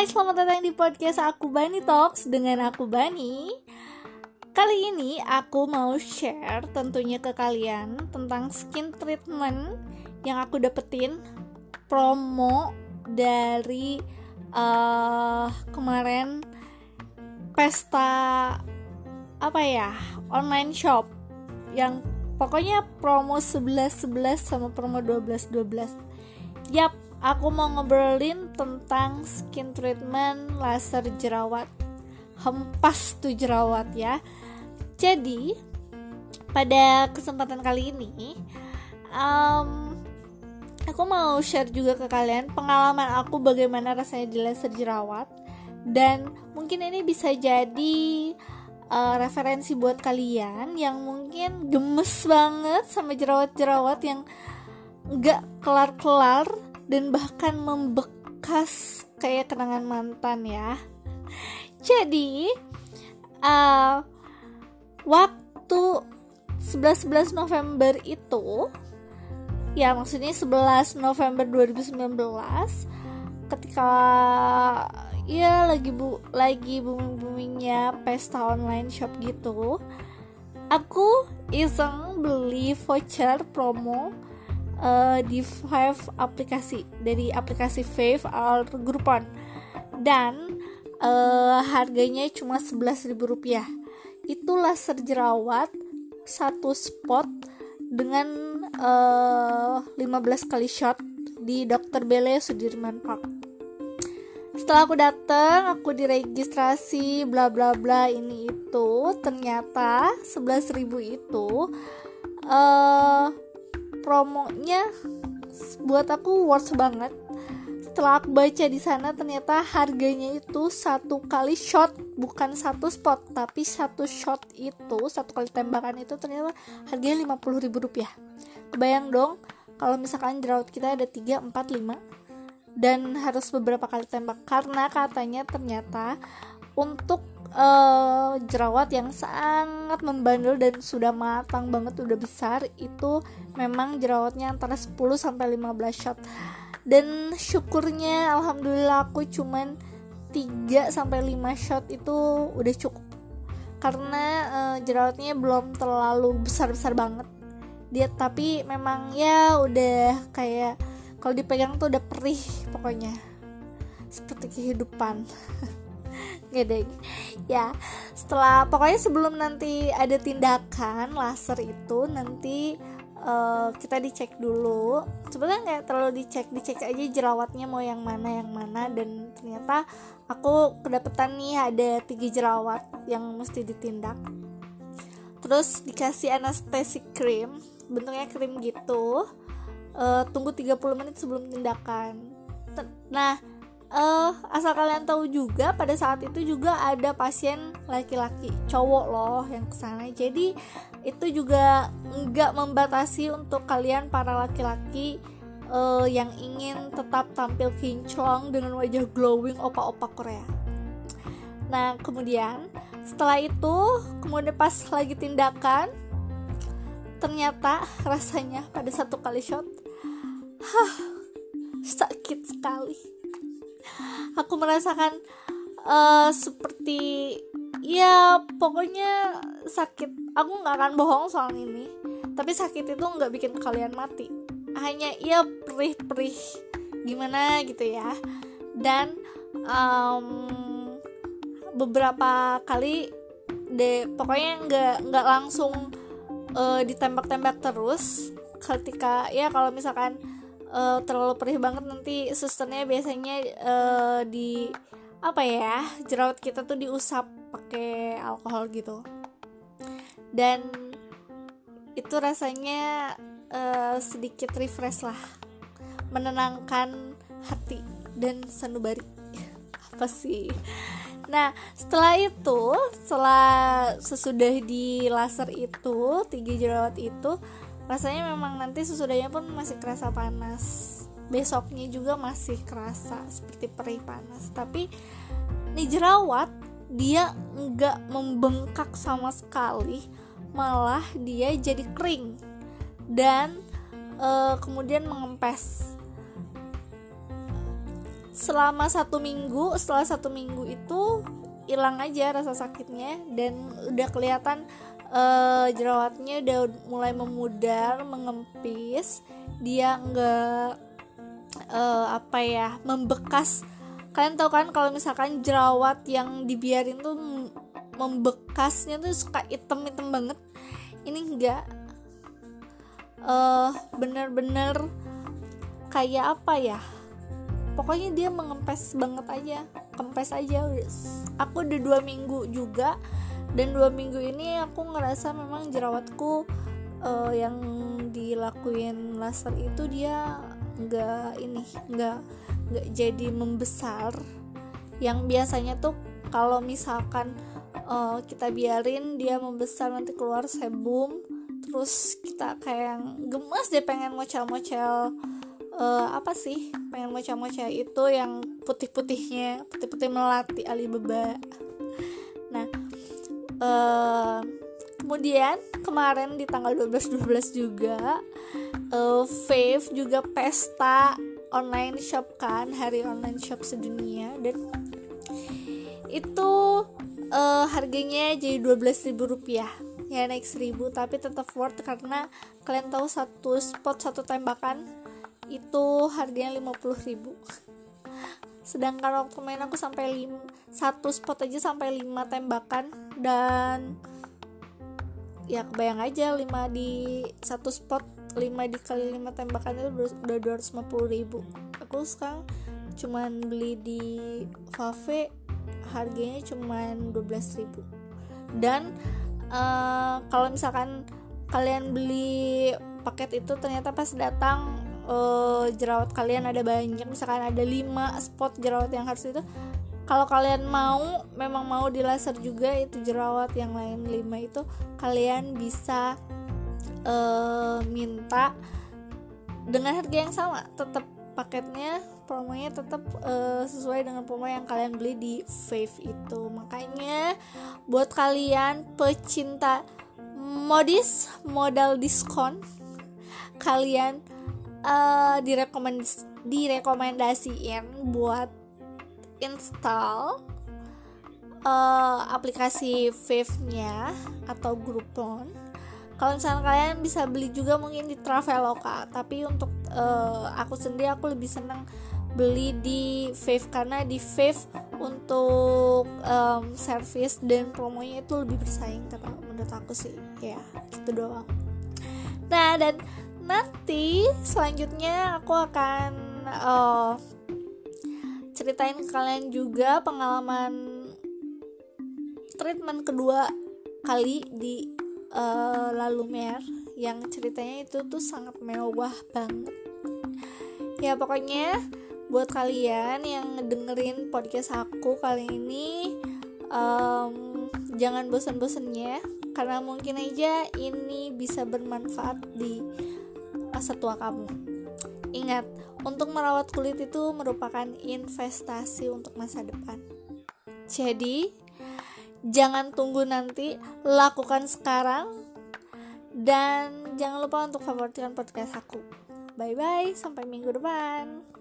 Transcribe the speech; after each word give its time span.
Hai 0.00 0.08
selamat 0.08 0.32
datang 0.32 0.64
di 0.64 0.72
podcast 0.72 1.20
aku 1.20 1.52
Bani 1.52 1.84
Talks 1.84 2.24
dengan 2.24 2.72
aku 2.72 2.88
Bani. 2.88 3.52
Kali 4.48 4.76
ini 4.88 5.20
aku 5.20 5.68
mau 5.68 5.92
share 6.00 6.64
tentunya 6.72 7.20
ke 7.20 7.36
kalian 7.36 8.08
tentang 8.08 8.48
skin 8.48 8.96
treatment 8.96 9.76
yang 10.24 10.40
aku 10.40 10.56
dapetin 10.56 11.20
promo 11.84 12.72
dari 13.12 14.00
uh, 14.56 15.52
kemarin 15.68 16.48
pesta 17.52 18.56
apa 19.36 19.60
ya 19.60 19.92
online 20.32 20.72
shop 20.72 21.12
yang 21.76 22.00
pokoknya 22.40 22.88
promo 23.04 23.36
11 23.36 24.08
11 24.08 24.40
sama 24.40 24.72
promo 24.72 25.04
12 25.04 25.52
12 25.52 25.92
Yap, 26.70 26.94
aku 27.18 27.50
mau 27.50 27.66
ngobrolin 27.66 28.54
tentang 28.54 29.26
skin 29.26 29.74
treatment 29.74 30.54
laser 30.54 31.02
jerawat. 31.18 31.66
Hempas 32.38 33.18
tuh 33.18 33.34
jerawat 33.34 33.90
ya. 33.98 34.22
Jadi 34.94 35.58
pada 36.54 37.10
kesempatan 37.10 37.58
kali 37.66 37.90
ini 37.90 38.38
um, 39.10 39.98
aku 40.86 41.02
mau 41.10 41.42
share 41.42 41.74
juga 41.74 41.98
ke 41.98 42.06
kalian 42.06 42.54
pengalaman 42.54 43.18
aku 43.18 43.42
bagaimana 43.42 43.98
rasanya 43.98 44.30
di 44.30 44.38
laser 44.38 44.70
jerawat. 44.70 45.26
Dan 45.82 46.30
mungkin 46.54 46.86
ini 46.86 47.02
bisa 47.02 47.34
jadi 47.34 47.98
uh, 48.94 49.18
referensi 49.18 49.74
buat 49.74 49.98
kalian 49.98 50.78
yang 50.78 51.02
mungkin 51.02 51.66
gemes 51.66 52.30
banget 52.30 52.86
sama 52.86 53.18
jerawat-jerawat 53.18 53.98
yang 54.06 54.22
nggak 55.10 55.42
kelar-kelar 55.62 56.46
dan 56.86 57.10
bahkan 57.10 57.58
membekas 57.58 59.04
kayak 59.18 59.50
kenangan 59.50 59.82
mantan 59.82 60.46
ya. 60.46 60.78
Jadi 61.82 62.46
uh, 63.42 64.06
waktu 65.04 65.82
11 66.60 67.08
11 67.08 67.32
November 67.34 67.96
itu 68.04 68.68
ya 69.72 69.96
maksudnya 69.96 70.34
11 70.34 70.98
November 71.00 71.46
2019 71.48 71.96
ketika 73.50 73.92
ya 75.30 75.66
lagi 75.66 75.90
bu 75.94 76.18
lagi 76.34 76.82
booming 76.82 77.16
boomingnya 77.16 77.94
pesta 78.02 78.50
online 78.50 78.90
shop 78.90 79.14
gitu 79.22 79.78
aku 80.68 81.30
iseng 81.54 82.20
beli 82.20 82.74
voucher 82.74 83.40
promo 83.54 84.12
uh, 84.80 85.20
di 85.22 85.44
Five 85.44 86.10
aplikasi. 86.16 86.82
Dari 87.04 87.30
aplikasi 87.30 87.84
Five 87.84 88.26
atau 88.26 88.80
Groupon. 88.80 89.22
Dan 90.00 90.58
uh, 91.04 91.60
harganya 91.64 92.26
cuma 92.32 92.58
ribu 92.58 93.24
rupiah. 93.28 93.68
Itu 94.24 94.56
laser 94.56 95.00
jerawat 95.00 95.72
satu 96.24 96.76
spot 96.76 97.26
dengan 97.90 98.28
uh, 98.78 99.82
eh, 99.98 100.06
15 100.06 100.46
kali 100.46 100.70
shot 100.70 101.02
di 101.42 101.66
Dr. 101.66 102.06
Bele 102.06 102.38
Sudirman 102.38 103.02
Park. 103.02 103.26
Setelah 104.54 104.86
aku 104.86 104.94
datang 104.94 105.60
aku 105.74 105.90
diregistrasi 105.96 107.26
bla 107.26 107.50
bla 107.50 107.74
bla 107.74 108.06
ini 108.06 108.46
itu. 108.46 108.90
Ternyata 109.18 110.14
11.000 110.22 110.86
itu 111.00 111.48
uh, 112.46 113.26
promonya 114.02 114.84
buat 115.82 116.06
aku 116.08 116.46
worth 116.48 116.74
banget. 116.76 117.12
Setelah 117.80 118.22
aku 118.22 118.30
baca 118.30 118.64
di 118.70 118.78
sana 118.78 119.10
ternyata 119.10 119.66
harganya 119.66 120.38
itu 120.38 120.70
satu 120.70 121.18
kali 121.26 121.58
shot 121.58 121.90
bukan 122.14 122.54
satu 122.54 122.86
spot 122.86 123.34
tapi 123.34 123.66
satu 123.66 124.06
shot 124.06 124.46
itu 124.54 124.98
satu 125.10 125.34
kali 125.34 125.50
tembakan 125.50 125.98
itu 125.98 126.14
ternyata 126.14 126.54
harganya 126.86 127.26
lima 127.26 127.36
puluh 127.40 127.58
ribu 127.58 127.82
rupiah. 127.82 128.10
Kebayang 128.70 129.10
dong 129.10 129.42
kalau 129.80 129.96
misalkan 129.96 130.44
jerawat 130.44 130.68
kita 130.68 130.92
ada 130.92 131.08
3, 131.08 131.40
4, 131.40 131.56
5 131.56 132.76
dan 132.76 133.16
harus 133.16 133.48
beberapa 133.48 133.88
kali 133.88 134.04
tembak. 134.04 134.44
Karena 134.44 134.92
katanya 134.92 135.48
ternyata 135.48 136.20
untuk 136.76 137.24
uh, 137.54 138.38
jerawat 138.46 138.90
yang 138.94 139.10
sangat 139.10 140.00
membandel 140.02 140.54
dan 140.58 140.78
sudah 140.78 141.10
matang 141.10 141.70
banget 141.70 141.98
udah 141.98 142.18
besar 142.18 142.66
itu 142.78 143.22
memang 143.58 143.98
jerawatnya 143.98 144.54
antara 144.54 144.78
10 144.78 144.94
sampai 145.18 145.58
15 145.58 145.90
shot. 145.94 146.18
Dan 146.86 147.36
syukurnya 147.36 148.34
alhamdulillah 148.40 149.10
aku 149.10 149.28
cuman 149.28 149.76
3 150.30 150.94
sampai 150.94 151.22
5 151.34 151.36
shot 151.58 151.84
itu 151.90 152.16
udah 152.54 152.74
cukup. 152.74 153.04
Karena 153.80 154.26
uh, 154.50 154.76
jerawatnya 154.84 155.32
belum 155.34 155.76
terlalu 155.76 156.44
besar-besar 156.44 156.92
banget. 156.94 157.26
Dia 157.90 158.06
tapi 158.06 158.62
memang 158.62 159.10
ya 159.16 159.58
udah 159.58 160.30
kayak 160.30 160.78
kalau 161.18 161.34
dipegang 161.34 161.76
tuh 161.76 161.90
udah 161.90 162.02
perih 162.04 162.40
pokoknya. 162.70 163.12
Seperti 164.10 164.50
kehidupan 164.50 165.22
gede 166.50 166.86
ya 167.46 167.70
setelah 168.14 168.66
pokoknya 168.66 168.98
sebelum 169.00 169.34
nanti 169.38 169.88
ada 169.94 170.18
tindakan 170.18 171.14
laser 171.14 171.58
itu 171.62 172.10
nanti 172.10 172.74
uh, 173.24 173.68
kita 173.76 174.00
dicek 174.00 174.40
dulu. 174.40 175.04
Sebenarnya 175.28 175.60
nggak 175.64 175.82
terlalu 175.86 176.24
dicek 176.24 176.48
dicek 176.50 176.80
aja 176.84 177.04
jerawatnya 177.10 177.66
mau 177.68 177.82
yang 177.82 178.00
mana 178.00 178.40
yang 178.40 178.50
mana. 178.50 178.88
Dan 178.88 179.32
ternyata 179.36 179.84
aku 180.28 180.80
kedapetan 180.84 181.36
nih 181.36 181.56
ada 181.56 181.90
tiga 182.04 182.26
jerawat 182.28 182.82
yang 183.06 183.22
mesti 183.36 183.64
ditindak. 183.64 184.16
Terus 185.40 185.84
dikasih 185.84 186.36
anestesi 186.36 187.00
cream 187.16 187.60
bentuknya 187.88 188.28
krim 188.28 188.60
gitu. 188.60 189.26
Uh, 189.90 190.22
tunggu 190.30 190.54
30 190.54 190.78
menit 190.94 191.18
sebelum 191.18 191.50
tindakan. 191.50 192.30
Nah 193.10 193.42
uh, 193.90 194.32
asal 194.50 194.72
kalian 194.74 195.04
tahu 195.06 195.26
juga 195.30 195.74
pada 195.74 195.94
saat 195.94 196.22
itu 196.22 196.56
juga 196.56 196.78
ada 196.82 197.14
pasien 197.14 197.74
laki-laki 197.90 198.50
cowok 198.70 199.04
loh 199.10 199.44
yang 199.50 199.66
ke 199.66 199.76
sana 199.76 200.08
jadi 200.10 200.54
itu 201.02 201.26
juga 201.32 201.88
nggak 202.12 202.52
membatasi 202.56 203.32
untuk 203.32 203.64
kalian 203.64 204.12
para 204.12 204.36
laki-laki 204.36 205.16
uh, 205.72 206.04
yang 206.04 206.28
ingin 206.36 206.92
tetap 206.92 207.32
tampil 207.32 207.72
kinclong 207.80 208.52
dengan 208.52 208.76
wajah 208.76 209.06
glowing 209.08 209.56
opa-opa 209.56 210.12
Korea. 210.12 210.44
Nah 211.72 211.96
kemudian 212.02 212.68
setelah 213.06 213.40
itu 213.40 213.76
kemudian 214.20 214.52
pas 214.52 214.74
lagi 214.92 215.16
tindakan 215.16 215.88
ternyata 217.16 217.84
rasanya 218.04 218.68
pada 218.72 218.92
satu 218.92 219.20
kali 219.20 219.40
shot 219.40 219.64
hah 220.60 220.92
sakit 221.80 222.44
sekali 222.44 223.19
aku 224.38 224.54
merasakan 224.56 225.16
uh, 225.84 226.30
seperti 226.32 227.36
ya 227.82 228.42
pokoknya 228.58 229.42
sakit. 229.66 230.34
Aku 230.36 230.62
nggak 230.62 230.76
akan 230.78 230.92
bohong 230.94 231.26
soal 231.26 231.50
ini 231.54 231.90
tapi 232.40 232.56
sakit 232.56 232.96
itu 232.96 233.04
nggak 233.04 233.32
bikin 233.36 233.52
kalian 233.60 233.92
mati. 233.92 234.32
Hanya 234.78 235.12
ya 235.20 235.44
perih-perih 235.44 236.40
gimana 237.04 237.60
gitu 237.68 237.84
ya. 237.84 238.16
Dan 238.72 239.12
um, 239.68 240.56
beberapa 241.76 242.64
kali 242.64 243.12
deh 243.70 244.08
pokoknya 244.16 244.52
nggak 244.64 244.94
nggak 245.12 245.26
langsung 245.26 245.72
uh, 246.56 246.80
ditembak-tembak 246.80 247.60
terus 247.60 248.32
ketika 248.56 249.28
ya 249.30 249.52
kalau 249.52 249.68
misalkan 249.68 250.16
uh, 250.70 250.98
terlalu 251.04 251.34
perih 251.36 251.58
banget 251.58 251.84
nanti 251.84 252.30
susternya 252.32 252.86
biasanya 252.86 253.34
uh, 253.60 254.20
di 254.24 254.70
apa 255.20 255.42
ya 255.44 255.84
jerawat 256.08 256.40
kita 256.40 256.64
tuh 256.64 256.80
diusap 256.80 257.28
pakai 257.52 258.16
alkohol 258.16 258.70
gitu. 258.72 259.04
Dan 260.30 260.62
itu 261.98 262.14
rasanya 262.16 263.14
uh, 263.50 263.98
sedikit 263.98 264.54
refresh 264.54 265.02
lah. 265.02 265.18
Menenangkan 266.14 267.14
hati 267.46 267.82
dan 268.14 268.46
sanubari. 268.46 269.02
Apa 269.94 270.06
sih? 270.06 270.50
Nah, 271.30 271.54
setelah 271.78 272.18
itu, 272.18 272.74
setelah 273.06 273.46
sesudah 274.02 274.58
di 274.66 275.06
laser 275.06 275.46
itu, 275.54 276.26
tiga 276.26 276.52
jerawat 276.58 276.98
itu, 276.98 277.38
rasanya 277.90 278.30
memang 278.30 278.54
nanti 278.62 278.86
sesudahnya 278.86 279.34
pun 279.34 279.50
masih 279.50 279.82
kerasa 279.82 280.14
panas. 280.14 280.62
Besoknya 281.26 281.90
juga 281.90 282.14
masih 282.14 282.62
kerasa 282.62 283.18
seperti 283.26 283.66
perih 283.66 283.98
panas. 284.06 284.54
Tapi 284.54 284.86
nih 285.74 285.90
jerawat 285.90 286.54
dia 286.86 287.34
nggak 287.34 288.14
membengkak 288.14 288.94
sama 288.94 289.34
sekali. 289.34 290.06
Malah 290.54 291.02
dia 291.18 291.50
jadi 291.58 291.82
kering. 291.90 292.38
Dan 293.10 293.58
e, 294.22 294.30
kemudian 294.62 295.10
mengempes. 295.10 295.98
Selama 298.30 298.86
satu 298.86 299.18
minggu 299.18 299.74
setelah 299.74 300.06
satu 300.06 300.30
minggu 300.30 300.62
itu 300.70 301.26
hilang 301.66 301.98
aja 301.98 302.38
rasa 302.38 302.54
sakitnya. 302.54 303.18
Dan 303.34 303.66
udah 303.90 304.08
kelihatan 304.14 304.62
uh, 305.10 305.68
jerawatnya 305.74 306.42
udah 306.42 306.58
mulai 306.86 307.12
memudar 307.12 308.02
mengempis. 308.06 309.22
Dia 309.60 310.00
nggak 310.00 310.68
uh, 311.70 312.06
apa 312.16 312.38
ya 312.40 312.68
membekas. 312.86 313.62
Kalian 314.10 314.34
tahu 314.34 314.50
kan 314.50 314.66
kalau 314.74 314.90
misalkan 314.90 315.44
jerawat 315.44 316.02
yang 316.10 316.46
dibiarin 316.48 316.98
tuh 316.98 317.14
membekasnya 317.94 318.98
tuh 318.98 319.12
suka 319.14 319.46
item-item 319.46 320.10
banget. 320.10 320.38
Ini 321.06 321.18
enggak 321.20 321.62
uh, 323.22 323.70
bener-bener 323.94 324.88
kayak 325.92 326.40
apa 326.40 326.54
ya? 326.58 326.80
Pokoknya 327.78 328.10
dia 328.12 328.28
mengempes 328.28 328.98
banget 328.98 329.26
aja 329.30 329.60
kempes 330.00 330.32
aja 330.32 330.64
aku 331.36 331.60
udah 331.60 331.80
dua 331.84 331.98
minggu 332.00 332.48
juga 332.48 332.96
dan 333.54 333.74
dua 333.74 333.90
minggu 333.90 334.22
ini 334.22 334.62
aku 334.62 334.86
ngerasa 334.94 335.34
memang 335.34 335.74
jerawatku 335.74 336.46
uh, 337.02 337.32
yang 337.34 337.58
dilakuin 338.10 339.18
laser 339.18 339.54
itu 339.58 339.90
dia 339.90 340.38
nggak 340.78 341.38
ini 341.42 341.62
nggak 341.90 342.18
nggak 342.70 342.86
jadi 342.94 343.28
membesar. 343.34 344.14
Yang 345.00 345.18
biasanya 345.26 345.74
tuh 345.80 345.96
kalau 346.30 346.62
misalkan 346.62 347.34
uh, 347.88 348.22
kita 348.22 348.54
biarin 348.54 349.18
dia 349.18 349.42
membesar 349.42 349.90
nanti 349.90 350.14
keluar 350.14 350.46
sebum 350.46 351.18
terus 351.66 352.18
kita 352.22 352.58
kayak 352.62 353.02
gemes 353.30 353.66
deh 353.70 353.84
pengen 353.84 354.14
mocel-mocel 354.14 355.14
uh, 355.74 356.08
apa 356.14 356.32
sih? 356.38 356.70
Pengen 356.94 357.10
mocel-mocel 357.10 357.66
itu 357.70 358.04
yang 358.14 358.44
putih-putihnya 358.62 359.66
putih-putih 359.66 360.06
melati 360.06 360.62
Alibaba. 360.66 361.34
Nah 362.50 362.89
uh, 363.60 364.40
kemudian 365.00 365.56
kemarin 365.84 366.36
di 366.36 366.44
tanggal 366.44 366.74
12-12 366.76 367.56
juga 367.56 368.20
uh, 368.92 369.24
Fave 369.24 369.86
juga 369.92 370.20
pesta 370.24 371.16
online 371.54 371.98
shop 372.00 372.40
kan 372.40 372.72
hari 372.74 373.04
online 373.04 373.38
shop 373.38 373.62
sedunia. 373.62 374.34
Dan 374.40 374.68
itu 376.10 376.52
uh, 377.30 377.64
harganya 377.70 378.34
jadi 378.34 378.58
12.000 378.58 379.14
rupiah. 379.16 379.70
Ya 380.10 380.26
naik 380.26 380.42
1000 380.42 380.74
tapi 380.90 381.22
tetap 381.22 381.46
worth 381.54 381.78
karena 381.86 382.26
kalian 382.66 382.90
tahu 382.90 383.06
satu 383.06 383.62
spot 383.62 384.02
satu 384.02 384.26
tembakan 384.26 384.82
itu 385.46 386.10
harganya 386.10 386.58
50.000 386.58 387.70
sedangkan 388.70 389.26
waktu 389.26 389.38
main 389.42 389.58
aku 389.66 389.74
sampai 389.74 390.14
lim, 390.14 390.30
satu 390.70 391.10
spot 391.10 391.44
aja 391.46 391.58
sampai 391.58 391.98
5 391.98 392.30
tembakan 392.30 392.94
dan 393.18 393.98
ya 395.50 395.66
kebayang 395.66 395.98
aja 395.98 396.30
5 396.38 396.46
di 396.70 397.22
satu 397.42 397.74
spot 397.74 398.06
5 398.38 398.38
dikali 398.70 399.18
5 399.18 399.34
tembakan 399.34 399.74
itu 399.74 399.90
udah 400.22 400.38
250 400.38 401.10
ribu. 401.10 401.42
Aku 401.82 402.06
sekarang 402.06 402.46
cuman 402.94 403.42
beli 403.42 403.74
di 403.82 404.02
Fave 404.70 405.34
harganya 405.90 406.38
cuman 406.46 407.10
12 407.10 407.58
ribu. 407.58 407.82
Dan 408.54 408.94
uh, 409.50 410.22
kalau 410.30 410.54
misalkan 410.54 411.02
kalian 411.50 411.90
beli 411.90 412.70
paket 413.02 413.42
itu 413.42 413.58
ternyata 413.58 413.90
pas 413.90 414.06
datang 414.14 414.78
uh, 415.10 415.66
jerawat 415.74 416.14
kalian 416.14 416.46
ada 416.46 416.62
banyak 416.62 417.06
misalkan 417.10 417.42
ada 417.42 417.62
5 417.66 417.90
spot 418.22 418.52
jerawat 418.62 418.90
yang 418.94 419.10
harus 419.10 419.26
itu 419.26 419.42
kalau 420.10 420.26
kalian 420.26 420.66
mau 420.66 421.22
memang 421.38 421.62
mau 421.62 421.86
di 421.86 422.02
laser 422.02 422.34
juga 422.42 422.74
itu 422.74 422.98
jerawat 423.06 423.54
yang 423.54 423.78
lain 423.78 424.10
5 424.10 424.26
itu 424.42 424.66
kalian 424.98 425.54
bisa 425.54 426.18
uh, 427.06 427.78
minta 427.86 428.58
dengan 429.70 429.94
harga 430.02 430.16
yang 430.18 430.34
sama. 430.34 430.66
Tetap 430.74 431.06
paketnya 431.38 432.02
promonya 432.26 432.74
tetap 432.74 433.06
uh, 433.22 433.62
sesuai 433.62 434.02
dengan 434.02 434.26
promo 434.26 434.50
yang 434.50 434.66
kalian 434.66 434.98
beli 434.98 435.14
di 435.14 435.34
Fave 435.46 436.02
itu. 436.02 436.40
Makanya 436.50 437.38
buat 437.86 438.10
kalian 438.10 438.98
pecinta 438.98 439.86
modis 440.42 441.30
modal 441.46 441.94
diskon 441.94 442.58
kalian 443.62 444.18
uh, 444.82 445.38
direkomendasi 445.38 446.26
direkomendasiin 446.42 448.10
buat 448.10 448.59
install 449.40 450.40
uh, 451.64 452.20
aplikasi 452.32 453.12
Vive-nya 453.12 454.12
atau 454.48 454.76
Groupon. 454.76 455.48
Kalau 456.20 456.36
misalnya 456.36 456.60
kalian 456.60 456.96
bisa 457.00 457.24
beli 457.24 457.48
juga 457.48 457.80
mungkin 457.80 458.04
di 458.04 458.16
Traveloka, 458.20 459.08
tapi 459.08 459.48
untuk 459.48 459.72
uh, 459.88 460.52
aku 460.52 460.76
sendiri 460.76 461.08
aku 461.08 461.32
lebih 461.32 461.48
senang 461.48 461.88
beli 462.36 462.76
di 462.78 463.32
Vive 463.34 463.66
karena 463.72 464.06
di 464.06 464.20
Vive 464.20 464.62
untuk 465.00 466.06
um, 466.22 466.64
service 466.76 467.42
dan 467.42 467.72
promonya 467.74 468.22
itu 468.22 468.34
lebih 468.36 468.60
bersaing 468.60 469.02
karena 469.10 469.32
menurut 469.48 469.72
aku 469.72 469.96
sih 469.96 470.14
ya 470.38 470.60
gitu 470.94 471.24
doang. 471.24 471.48
Nah 472.52 472.78
dan 472.78 473.00
nanti 473.42 474.28
selanjutnya 474.46 475.42
aku 475.42 475.52
akan 475.56 476.10
uh, 476.46 477.12
ceritain 478.60 478.92
ke 479.00 479.08
kalian 479.08 479.48
juga 479.48 480.04
pengalaman 480.04 481.08
treatment 482.60 483.08
kedua 483.08 483.48
kali 484.04 484.44
di 484.52 484.84
uh, 485.32 485.96
lalu 485.96 486.28
mer 486.28 486.60
yang 486.92 487.24
ceritanya 487.32 487.88
itu 487.88 488.04
tuh 488.04 488.20
sangat 488.20 488.60
mewah 488.60 489.16
banget. 489.32 489.72
Ya 491.00 491.16
pokoknya 491.16 491.80
buat 492.28 492.52
kalian 492.52 493.24
yang 493.24 493.64
dengerin 493.64 494.28
podcast 494.28 494.76
aku 494.76 495.16
kali 495.16 495.48
ini 495.48 496.20
um, 496.68 497.64
jangan 497.96 498.28
bosan-bosannya 498.28 499.24
karena 499.56 499.80
mungkin 499.80 500.20
aja 500.20 500.68
ini 500.76 501.32
bisa 501.32 501.64
bermanfaat 501.64 502.44
di 502.60 502.84
masa 503.72 503.96
tua 503.96 504.20
kamu 504.20 504.79
ingat 505.32 505.66
untuk 506.04 506.32
merawat 506.32 506.72
kulit 506.72 506.96
itu 506.98 507.32
merupakan 507.36 507.84
investasi 508.00 509.12
untuk 509.12 509.36
masa 509.36 509.60
depan. 509.64 510.00
Jadi, 510.90 511.52
jangan 512.46 512.90
tunggu 512.90 513.22
nanti, 513.28 513.76
lakukan 514.02 514.66
sekarang. 514.66 515.30
Dan 516.30 517.18
jangan 517.18 517.42
lupa 517.42 517.66
untuk 517.66 517.82
favoritkan 517.82 518.32
podcast 518.32 518.78
aku. 518.78 519.02
Bye 519.58 519.74
bye, 519.76 520.14
sampai 520.14 520.46
minggu 520.46 520.72
depan. 520.72 521.59